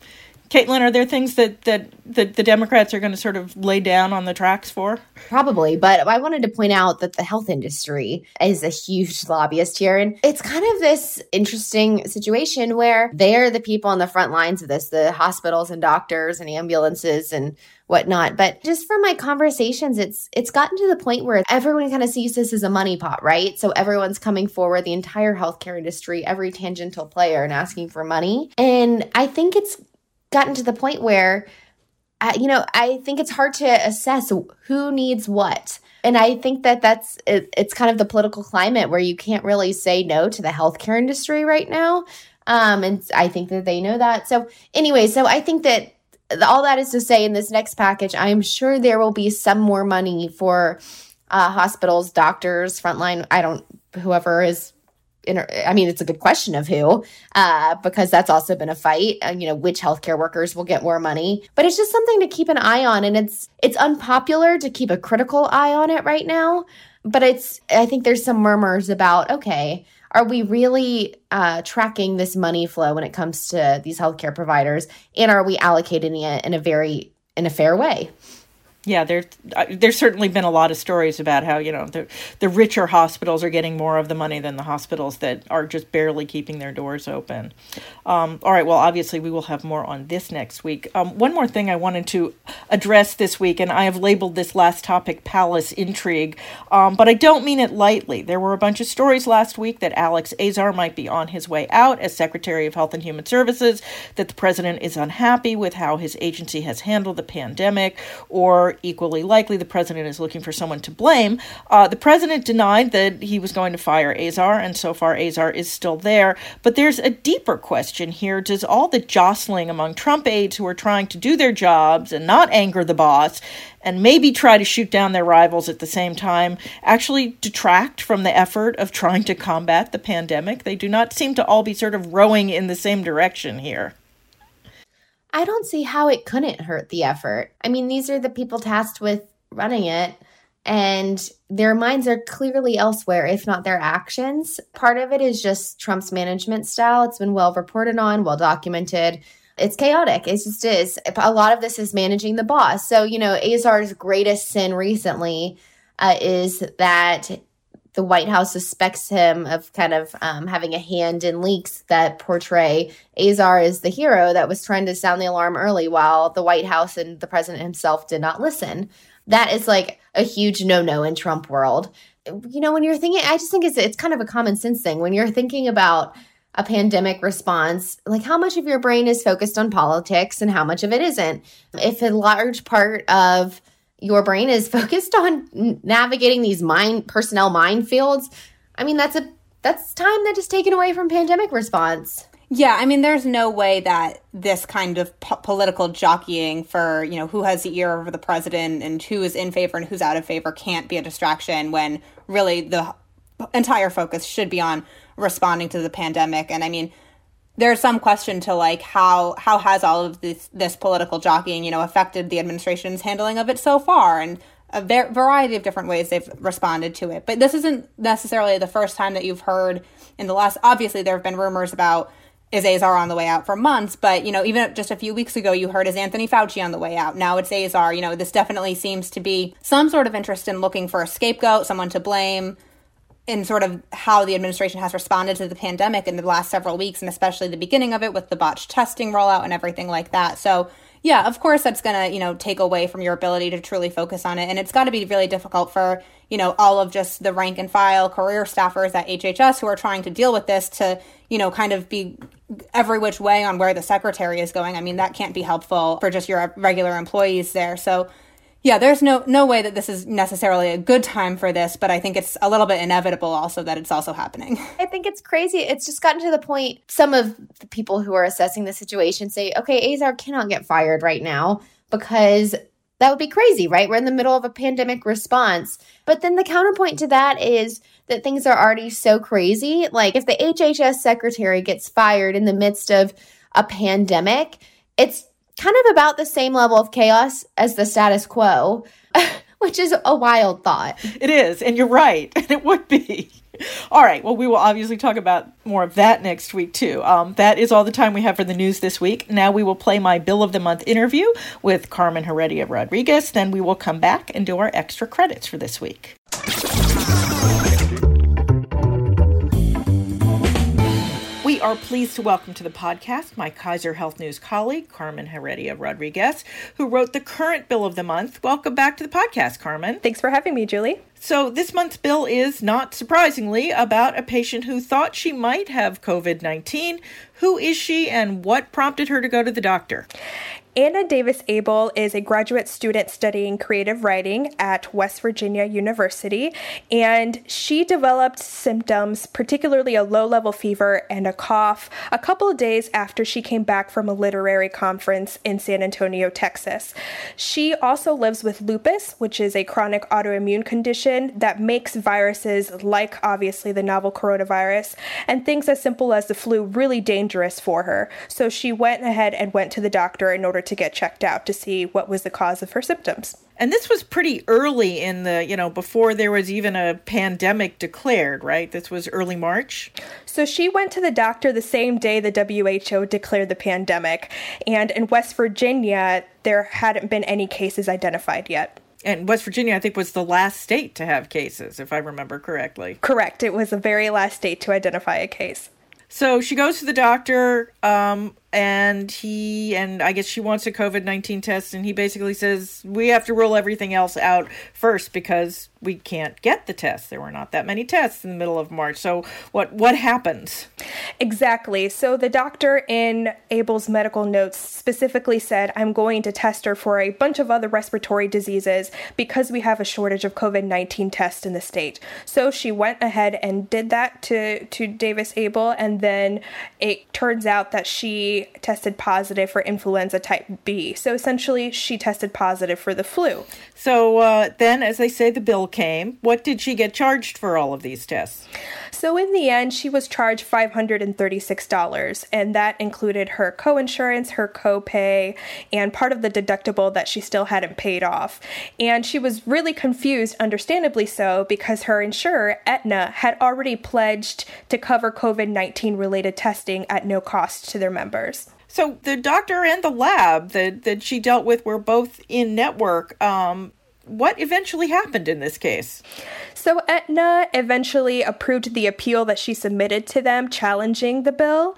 [0.53, 3.79] Caitlin, are there things that, that, that the Democrats are going to sort of lay
[3.79, 4.99] down on the tracks for?
[5.15, 9.79] Probably, but I wanted to point out that the health industry is a huge lobbyist
[9.79, 9.97] here.
[9.97, 14.61] And it's kind of this interesting situation where they're the people on the front lines
[14.61, 18.37] of this the hospitals and doctors and ambulances and whatnot.
[18.37, 22.09] But just from my conversations, it's it's gotten to the point where everyone kind of
[22.09, 23.57] sees this as a money pot, right?
[23.57, 28.51] So everyone's coming forward, the entire healthcare industry, every tangential player, and asking for money.
[28.55, 29.77] And I think it's
[30.33, 31.47] gotten to the point where,
[32.19, 34.31] uh, you know, I think it's hard to assess
[34.67, 35.79] who needs what.
[36.03, 39.45] And I think that that's it, it's kind of the political climate where you can't
[39.45, 42.05] really say no to the healthcare industry right now.
[42.45, 44.27] Um, and I think that they know that.
[44.27, 45.95] So, anyway, so I think that
[46.41, 49.59] all that is to say in this next package, I'm sure there will be some
[49.59, 50.79] more money for
[51.31, 53.25] uh, hospitals, doctors, frontline.
[53.31, 53.63] I don't,
[53.99, 54.72] whoever is
[55.27, 57.03] I mean, it's a good question of who,
[57.35, 59.17] uh, because that's also been a fight.
[59.21, 62.27] Uh, you know, which healthcare workers will get more money, but it's just something to
[62.27, 66.03] keep an eye on, and it's it's unpopular to keep a critical eye on it
[66.03, 66.65] right now.
[67.03, 72.35] But it's I think there's some murmurs about okay, are we really uh, tracking this
[72.35, 76.53] money flow when it comes to these healthcare providers, and are we allocating it in
[76.53, 78.11] a very in a fair way?
[78.85, 82.05] Yeah, there's uh, there's certainly been a lot of stories about how you know the
[82.39, 85.89] the richer hospitals are getting more of the money than the hospitals that are just
[85.93, 87.53] barely keeping their doors open.
[88.05, 90.89] Um, all right, well, obviously we will have more on this next week.
[90.93, 92.33] Um, one more thing I wanted to
[92.69, 96.37] address this week, and I have labeled this last topic "Palace Intrigue,"
[96.69, 98.21] um, but I don't mean it lightly.
[98.21, 101.47] There were a bunch of stories last week that Alex Azar might be on his
[101.47, 103.81] way out as Secretary of Health and Human Services,
[104.15, 109.23] that the president is unhappy with how his agency has handled the pandemic, or equally
[109.23, 111.39] likely the president is looking for someone to blame.
[111.69, 115.51] Uh, the president denied that he was going to fire Azar, and so far Azar
[115.51, 116.35] is still there.
[116.61, 118.41] But there's a deeper question here.
[118.41, 122.25] Does all the jostling among Trump aides who are trying to do their jobs and
[122.25, 123.41] not anger the boss
[123.81, 128.23] and maybe try to shoot down their rivals at the same time actually detract from
[128.23, 130.63] the effort of trying to combat the pandemic?
[130.63, 133.93] They do not seem to all be sort of rowing in the same direction here.
[135.33, 137.53] I don't see how it couldn't hurt the effort.
[137.63, 140.15] I mean, these are the people tasked with running it,
[140.65, 144.59] and their minds are clearly elsewhere, if not their actions.
[144.73, 147.03] Part of it is just Trump's management style.
[147.03, 149.21] It's been well reported on, well documented.
[149.57, 150.27] It's chaotic.
[150.27, 150.99] It just is.
[151.15, 152.87] A lot of this is managing the boss.
[152.87, 155.57] So, you know, Azar's greatest sin recently
[155.99, 157.29] uh, is that
[157.93, 162.19] the White House suspects him of kind of um, having a hand in leaks that
[162.19, 166.43] portray Azar as the hero that was trying to sound the alarm early while the
[166.43, 168.89] White House and the president himself did not listen.
[169.27, 171.93] That is like a huge no no in Trump world.
[172.25, 174.81] You know, when you're thinking, I just think it's, it's kind of a common sense
[174.81, 174.99] thing.
[174.99, 176.15] When you're thinking about
[176.55, 180.63] a pandemic response, like how much of your brain is focused on politics and how
[180.63, 181.43] much of it isn't.
[181.73, 183.59] If a large part of
[184.03, 188.33] your brain is focused on navigating these mind personnel minefields,
[188.75, 189.29] I mean that's a
[189.61, 192.27] that's time that is taken away from pandemic response.
[192.49, 197.15] Yeah, I mean, there's no way that this kind of po- political jockeying for you
[197.15, 200.01] know who has the ear over the president and who is in favor and who's
[200.01, 202.93] out of favor can't be a distraction when really the
[203.53, 204.85] entire focus should be on
[205.17, 206.51] responding to the pandemic.
[206.51, 206.91] And I mean,
[207.57, 211.71] there's some question to like how how has all of this this political jockeying you
[211.71, 214.39] know affected the administration's handling of it so far and
[214.71, 218.67] a ver- variety of different ways they've responded to it but this isn't necessarily the
[218.67, 219.83] first time that you've heard
[220.17, 222.11] in the last obviously there have been rumors about
[222.51, 225.15] is Azar on the way out for months, but you know, even just a few
[225.15, 227.17] weeks ago, you heard is Anthony Fauci on the way out.
[227.17, 227.95] Now it's Azar.
[227.95, 231.07] You know, this definitely seems to be some sort of interest in looking for a
[231.07, 232.55] scapegoat, someone to blame,
[233.25, 236.77] in sort of how the administration has responded to the pandemic in the last several
[236.77, 240.11] weeks, and especially the beginning of it with the botched testing rollout and everything like
[240.11, 240.37] that.
[240.37, 240.69] So,
[241.03, 243.89] yeah, of course, that's going to, you know, take away from your ability to truly
[243.89, 244.49] focus on it.
[244.49, 247.57] And it's got to be really difficult for, you know, all of just the rank
[247.57, 251.37] and file career staffers at HHS who are trying to deal with this to, you
[251.37, 252.17] know, kind of be
[252.73, 254.75] every which way on where the secretary is going.
[254.75, 257.77] I mean, that can't be helpful for just your regular employees there.
[257.77, 258.09] So,
[258.63, 261.91] yeah, there's no no way that this is necessarily a good time for this, but
[261.91, 264.57] I think it's a little bit inevitable also that it's also happening.
[264.79, 265.59] I think it's crazy.
[265.59, 269.29] It's just gotten to the point some of the people who are assessing the situation
[269.29, 271.59] say, "Okay, Azar cannot get fired right now
[271.91, 272.55] because
[272.99, 273.89] that would be crazy, right?
[273.89, 277.81] We're in the middle of a pandemic response." But then the counterpoint to that is
[278.07, 279.87] that things are already so crazy.
[279.91, 283.13] Like if the HHS secretary gets fired in the midst of
[283.55, 284.59] a pandemic,
[284.95, 285.25] it's
[285.59, 288.85] kind of about the same level of chaos as the status quo,
[289.59, 290.97] which is a wild thought.
[291.19, 293.31] It is, and you're right, and it would be.
[293.91, 297.03] All right, well, we will obviously talk about more of that next week, too.
[297.03, 299.29] Um, that is all the time we have for the news this week.
[299.29, 301.25] Now we will play my Bill of the Month interview
[301.61, 303.31] with Carmen Heredia Rodriguez.
[303.31, 306.15] Then we will come back and do our extra credits for this week.
[311.63, 316.43] Are pleased to welcome to the podcast my Kaiser Health News colleague, Carmen Heredia Rodriguez,
[316.75, 318.43] who wrote the current bill of the month.
[318.43, 320.01] Welcome back to the podcast, Carmen.
[320.01, 320.99] Thanks for having me, Julie.
[321.15, 326.01] So, this month's bill is, not surprisingly, about a patient who thought she might have
[326.01, 326.99] COVID 19.
[327.35, 330.05] Who is she and what prompted her to go to the doctor?
[330.75, 336.51] Anna Davis Abel is a graduate student studying creative writing at West Virginia University,
[336.89, 342.57] and she developed symptoms, particularly a low level fever and a cough, a couple of
[342.57, 346.95] days after she came back from a literary conference in San Antonio, Texas.
[347.35, 353.23] She also lives with lupus, which is a chronic autoimmune condition that makes viruses, like
[353.23, 354.95] obviously the novel coronavirus,
[355.27, 358.09] and things as simple as the flu really dangerous for her.
[358.27, 361.45] So she went ahead and went to the doctor in order to get checked out
[361.45, 363.37] to see what was the cause of her symptoms.
[363.57, 367.77] And this was pretty early in the, you know, before there was even a pandemic
[367.77, 368.71] declared, right?
[368.71, 369.91] This was early March.
[370.25, 374.31] So she went to the doctor the same day the WHO declared the pandemic.
[374.65, 378.79] And in West Virginia, there hadn't been any cases identified yet.
[379.05, 382.39] And West Virginia, I think, was the last state to have cases, if I remember
[382.39, 382.97] correctly.
[383.01, 383.43] Correct.
[383.43, 385.69] It was the very last state to identify a case.
[386.07, 390.71] So she goes to the doctor, um, and he and I guess she wants a
[390.71, 395.11] COVID nineteen test, and he basically says we have to rule everything else out first
[395.11, 397.09] because we can't get the test.
[397.09, 398.97] There were not that many tests in the middle of March.
[398.97, 400.67] So what what happens?
[401.19, 401.89] Exactly.
[401.89, 406.99] So the doctor in Abel's medical notes specifically said, "I'm going to test her for
[406.99, 411.53] a bunch of other respiratory diseases because we have a shortage of COVID-19 tests in
[411.53, 416.41] the state." So she went ahead and did that to to Davis Abel and then
[416.79, 420.93] it turns out that she tested positive for influenza type B.
[420.93, 423.45] So essentially she tested positive for the flu.
[423.75, 427.57] So uh, then as they say the bill came, what did she get charged for
[427.57, 428.47] all of these tests?
[429.03, 435.35] So in the end, she was charged $536, and that included her co-insurance, her co-pay,
[435.73, 438.39] and part of the deductible that she still hadn't paid off.
[438.79, 444.77] And she was really confused, understandably so, because her insurer, Aetna, had already pledged to
[444.77, 448.51] cover COVID-19 related testing at no cost to their members.
[448.69, 453.21] So the doctor and the lab that, that she dealt with were both in network.
[453.21, 453.73] Um,
[454.05, 456.03] what eventually happened in this case?
[456.53, 461.77] So Aetna eventually approved the appeal that she submitted to them challenging the bill.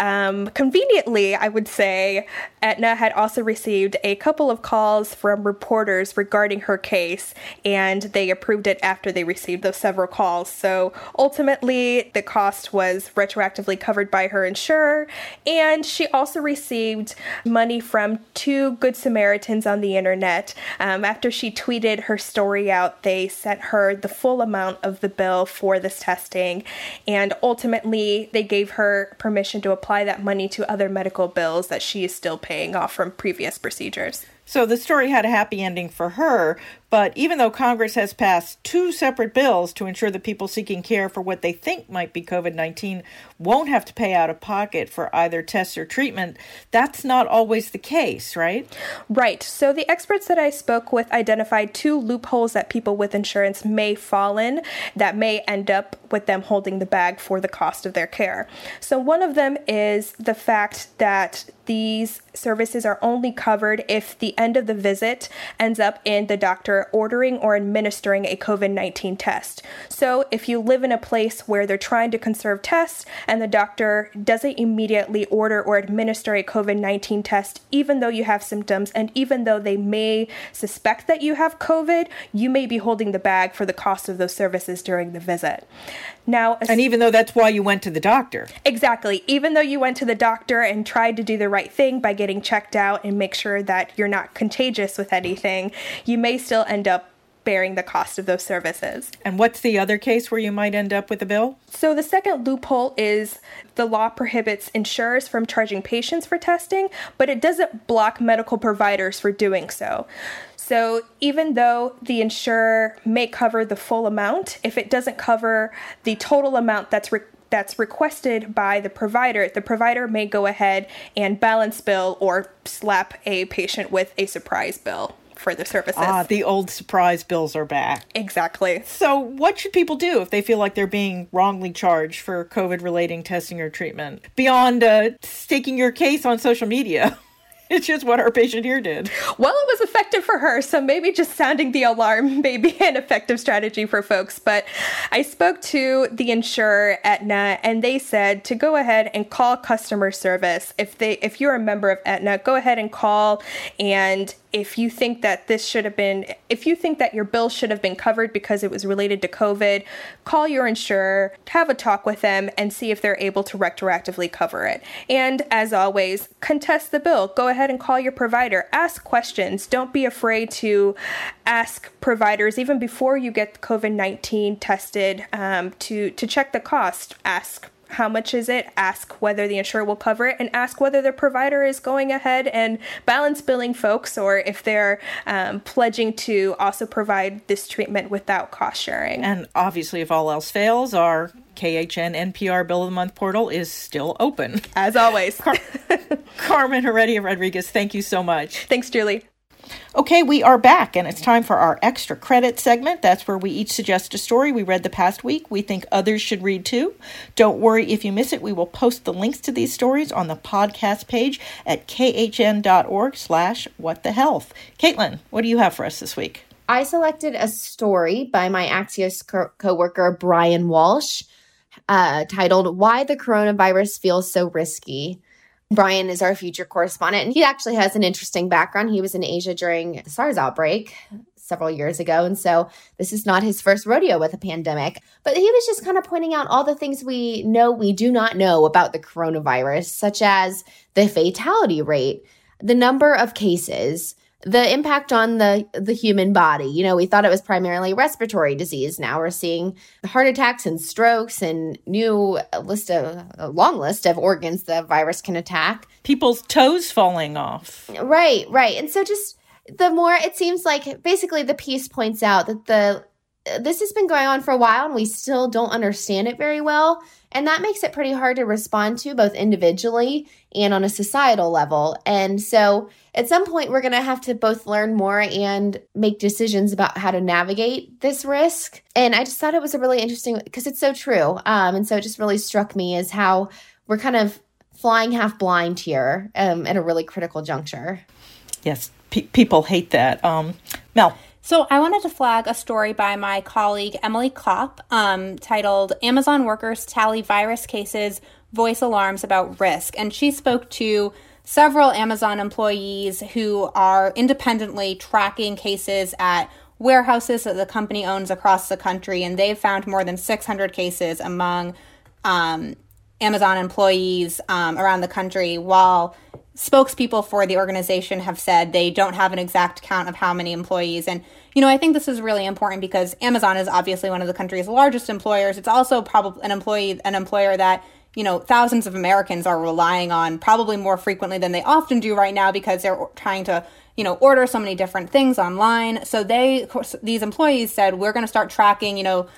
[0.00, 2.26] Um, conveniently, I would say,
[2.62, 7.34] Aetna had also received a couple of calls from reporters regarding her case,
[7.66, 10.48] and they approved it after they received those several calls.
[10.50, 15.06] So ultimately, the cost was retroactively covered by her insurer,
[15.46, 20.54] and she also received money from two Good Samaritans on the internet.
[20.78, 25.10] Um, after she tweeted her story out, they sent her the full amount of the
[25.10, 26.64] bill for this testing,
[27.06, 31.66] and ultimately, they gave her permission to apply apply that money to other medical bills
[31.66, 34.24] that she is still paying off from previous procedures.
[34.44, 38.62] So the story had a happy ending for her, but even though Congress has passed
[38.64, 42.22] two separate bills to ensure that people seeking care for what they think might be
[42.22, 43.02] COVID 19
[43.38, 46.36] won't have to pay out of pocket for either tests or treatment,
[46.70, 48.70] that's not always the case, right?
[49.08, 49.42] Right.
[49.42, 53.94] So the experts that I spoke with identified two loopholes that people with insurance may
[53.94, 54.62] fall in
[54.96, 58.48] that may end up with them holding the bag for the cost of their care.
[58.80, 64.36] So one of them is the fact that these services are only covered if the
[64.36, 69.16] end of the visit ends up in the doctor ordering or administering a COVID 19
[69.16, 69.62] test.
[69.88, 73.46] So, if you live in a place where they're trying to conserve tests and the
[73.46, 78.90] doctor doesn't immediately order or administer a COVID 19 test, even though you have symptoms
[78.92, 83.18] and even though they may suspect that you have COVID, you may be holding the
[83.18, 85.66] bag for the cost of those services during the visit.
[86.26, 88.46] Now, and even though that's why you went to the doctor.
[88.64, 89.24] Exactly.
[89.26, 92.12] Even though you went to the doctor and tried to do the right thing by
[92.12, 95.72] getting checked out and make sure that you're not contagious with anything,
[96.04, 97.10] you may still end up
[97.44, 99.10] bearing the cost of those services.
[99.24, 101.58] And what's the other case where you might end up with a bill?
[101.70, 103.40] So, the second loophole is
[103.74, 109.18] the law prohibits insurers from charging patients for testing, but it doesn't block medical providers
[109.20, 110.06] for doing so.
[110.70, 115.72] So even though the insurer may cover the full amount, if it doesn't cover
[116.04, 120.86] the total amount that's re- that's requested by the provider, the provider may go ahead
[121.16, 126.02] and balance bill or slap a patient with a surprise bill for the services.
[126.04, 128.06] Ah, the old surprise bills are back.
[128.14, 128.82] Exactly.
[128.84, 132.82] So, what should people do if they feel like they're being wrongly charged for COVID
[132.82, 137.18] relating testing or treatment beyond uh, staking your case on social media?
[137.70, 139.10] it's just what our patient here did.
[139.38, 142.96] Well, it was effective for her, so maybe just sounding the alarm may be an
[142.96, 144.38] effective strategy for folks.
[144.38, 144.64] But
[145.12, 150.10] I spoke to the insurer Aetna, and they said to go ahead and call customer
[150.10, 150.74] service.
[150.78, 153.42] If they, if you're a member of Aetna, go ahead and call
[153.78, 157.48] and if you think that this should have been, if you think that your bill
[157.48, 159.84] should have been covered because it was related to COVID,
[160.24, 164.30] call your insurer, have a talk with them, and see if they're able to retroactively
[164.30, 164.82] cover it.
[165.08, 167.28] And as always, contest the bill.
[167.28, 168.68] Go ahead and call your provider.
[168.72, 169.66] Ask questions.
[169.66, 170.94] Don't be afraid to
[171.44, 177.16] ask providers, even before you get COVID 19 tested, um, to, to check the cost.
[177.24, 181.02] Ask how much is it, ask whether the insurer will cover it, and ask whether
[181.02, 186.54] the provider is going ahead and balance billing folks or if they're um, pledging to
[186.58, 189.22] also provide this treatment without cost sharing.
[189.24, 193.70] And obviously, if all else fails, our KHN NPR Bill of the Month portal is
[193.70, 194.60] still open.
[194.74, 195.36] As always.
[195.36, 195.56] Car-
[196.38, 198.66] Carmen Heredia Rodriguez, thank you so much.
[198.66, 199.24] Thanks, Julie.
[199.92, 203.02] Okay, we are back, and it's time for our extra credit segment.
[203.02, 206.22] That's where we each suggest a story we read the past week we think others
[206.22, 206.94] should read too.
[207.34, 208.40] Don't worry if you miss it.
[208.40, 213.66] We will post the links to these stories on the podcast page at khn.org slash
[213.78, 214.54] what the health.
[214.78, 216.44] Caitlin, what do you have for us this week?
[216.68, 221.24] I selected a story by my Axios co- coworker Bryan Walsh
[221.88, 225.20] uh, titled Why the Coronavirus Feels So Risky.
[225.70, 228.90] Bryan is our future correspondent, and he actually has an interesting background.
[228.90, 230.96] He was in Asia during the SARS outbreak
[231.36, 232.24] several years ago.
[232.24, 235.00] And so this is not his first rodeo with a pandemic.
[235.24, 238.10] But he was just kind of pointing out all the things we know we do
[238.10, 240.64] not know about the coronavirus, such as
[240.94, 242.24] the fatality rate,
[242.60, 246.64] the number of cases, the impact on the the human body.
[246.64, 248.98] You know we thought it was primarily respiratory disease.
[248.98, 254.06] Now we're seeing heart attacks and strokes and new uh, list of a long list
[254.06, 255.86] of organs the virus can attack.
[256.02, 257.90] People's toes falling off.
[258.00, 258.76] Right right.
[258.76, 259.36] And so just
[259.68, 263.04] the more it seems like basically the piece points out that the
[263.58, 266.60] this has been going on for a while and we still don't understand it very
[266.60, 270.88] well and that makes it pretty hard to respond to both individually and on a
[270.88, 271.96] societal level.
[272.04, 276.18] And so at some point, we're going to have to both learn more and make
[276.18, 278.82] decisions about how to navigate this risk.
[278.96, 281.38] And I just thought it was a really interesting because it's so true.
[281.46, 283.50] Um, and so it just really struck me as how
[283.86, 284.40] we're kind of
[284.74, 288.00] flying half blind here um, at a really critical juncture.
[288.64, 290.24] Yes, pe- people hate that.
[290.24, 290.54] Um,
[290.96, 291.16] Mel.
[291.50, 296.44] So I wanted to flag a story by my colleague Emily Kopp um, titled Amazon
[296.44, 298.20] Workers Tally Virus Cases,
[298.52, 299.98] Voice Alarms About Risk.
[299.98, 306.48] And she spoke to several Amazon employees who are independently tracking cases at
[306.78, 309.24] warehouses that the company owns across the country.
[309.24, 311.74] And they've found more than 600 cases among
[312.22, 312.76] um,
[313.20, 316.14] Amazon employees um, around the country, while
[316.54, 320.52] spokespeople for the organization have said they don't have an exact count of how many
[320.52, 321.08] employees.
[321.08, 321.24] And,
[321.54, 324.34] you know, I think this is really important because Amazon is obviously one of the
[324.34, 325.58] country's largest employers.
[325.58, 327.84] It's also probably an employee, an employer that,
[328.14, 332.14] you know, thousands of Americans are relying on probably more frequently than they often do
[332.14, 333.64] right now because they're trying to,
[333.96, 336.04] you know, order so many different things online.
[336.04, 336.68] So they,
[337.02, 339.28] these employees said, we're going to start tracking, you know,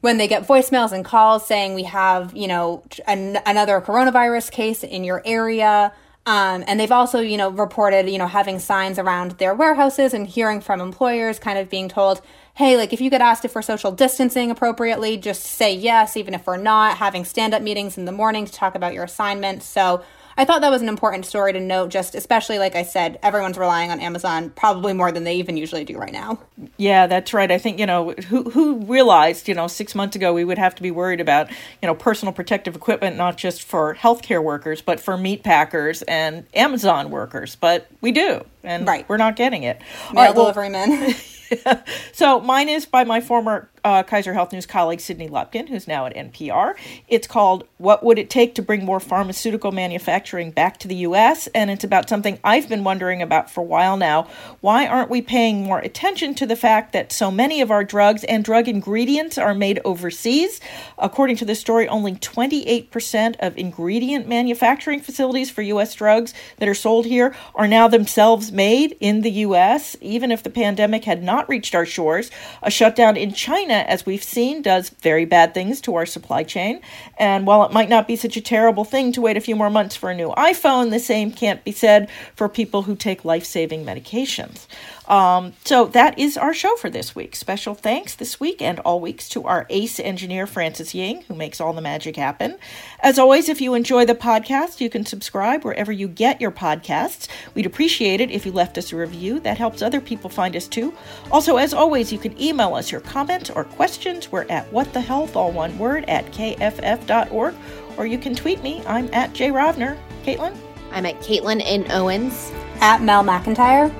[0.00, 4.82] when they get voicemails and calls saying we have, you know, an, another coronavirus case
[4.82, 5.92] in your area.
[6.26, 10.26] Um, and they've also, you know, reported, you know, having signs around their warehouses and
[10.26, 12.20] hearing from employers kind of being told,
[12.54, 16.34] hey, like if you get asked if we're social distancing appropriately, just say yes, even
[16.34, 19.62] if we're not, having stand up meetings in the morning to talk about your assignment.
[19.62, 20.04] So
[20.40, 23.58] I thought that was an important story to note, just especially like I said, everyone's
[23.58, 26.40] relying on Amazon probably more than they even usually do right now.
[26.78, 27.52] Yeah, that's right.
[27.52, 30.74] I think, you know, who who realized, you know, 6 months ago we would have
[30.76, 34.98] to be worried about, you know, personal protective equipment not just for healthcare workers, but
[34.98, 38.42] for meat packers and Amazon workers, but we do.
[38.64, 39.06] And right.
[39.10, 39.78] we're not getting it.
[39.78, 41.14] Mail All right, delivery well, men.
[42.12, 46.06] so mine is by my former uh, Kaiser Health News colleague Sydney Lupkin, who's now
[46.06, 46.74] at NPR.
[47.08, 51.48] It's called What Would It Take to Bring More Pharmaceutical Manufacturing Back to the U.S.?
[51.54, 54.28] And it's about something I've been wondering about for a while now.
[54.60, 58.24] Why aren't we paying more attention to the fact that so many of our drugs
[58.24, 60.60] and drug ingredients are made overseas?
[60.98, 65.94] According to the story, only 28% of ingredient manufacturing facilities for U.S.
[65.94, 70.50] drugs that are sold here are now themselves made in the U.S., even if the
[70.50, 72.30] pandemic had not reached our shores.
[72.62, 76.42] A shutdown in China China, as we've seen, does very bad things to our supply
[76.42, 76.80] chain.
[77.18, 79.70] And while it might not be such a terrible thing to wait a few more
[79.70, 83.44] months for a new iPhone, the same can't be said for people who take life
[83.44, 84.66] saving medications.
[85.10, 87.34] Um, so that is our show for this week.
[87.34, 91.60] Special thanks this week and all weeks to our ace engineer, Francis Ying, who makes
[91.60, 92.56] all the magic happen.
[93.00, 97.26] As always, if you enjoy the podcast, you can subscribe wherever you get your podcasts.
[97.54, 99.40] We'd appreciate it if you left us a review.
[99.40, 100.94] That helps other people find us too.
[101.32, 104.30] Also, as always, you can email us your comments or questions.
[104.30, 107.54] We're at what the health, all one word, at kff.org.
[107.96, 108.80] Or you can tweet me.
[108.86, 109.98] I'm at Jay Rovner.
[110.22, 110.56] Caitlin?
[110.92, 111.90] I'm at Caitlin N.
[111.90, 112.52] Owens.
[112.80, 113.92] At Mel McIntire.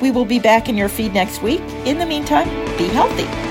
[0.00, 1.60] We will be back in your feed next week.
[1.84, 3.49] In the meantime, be healthy.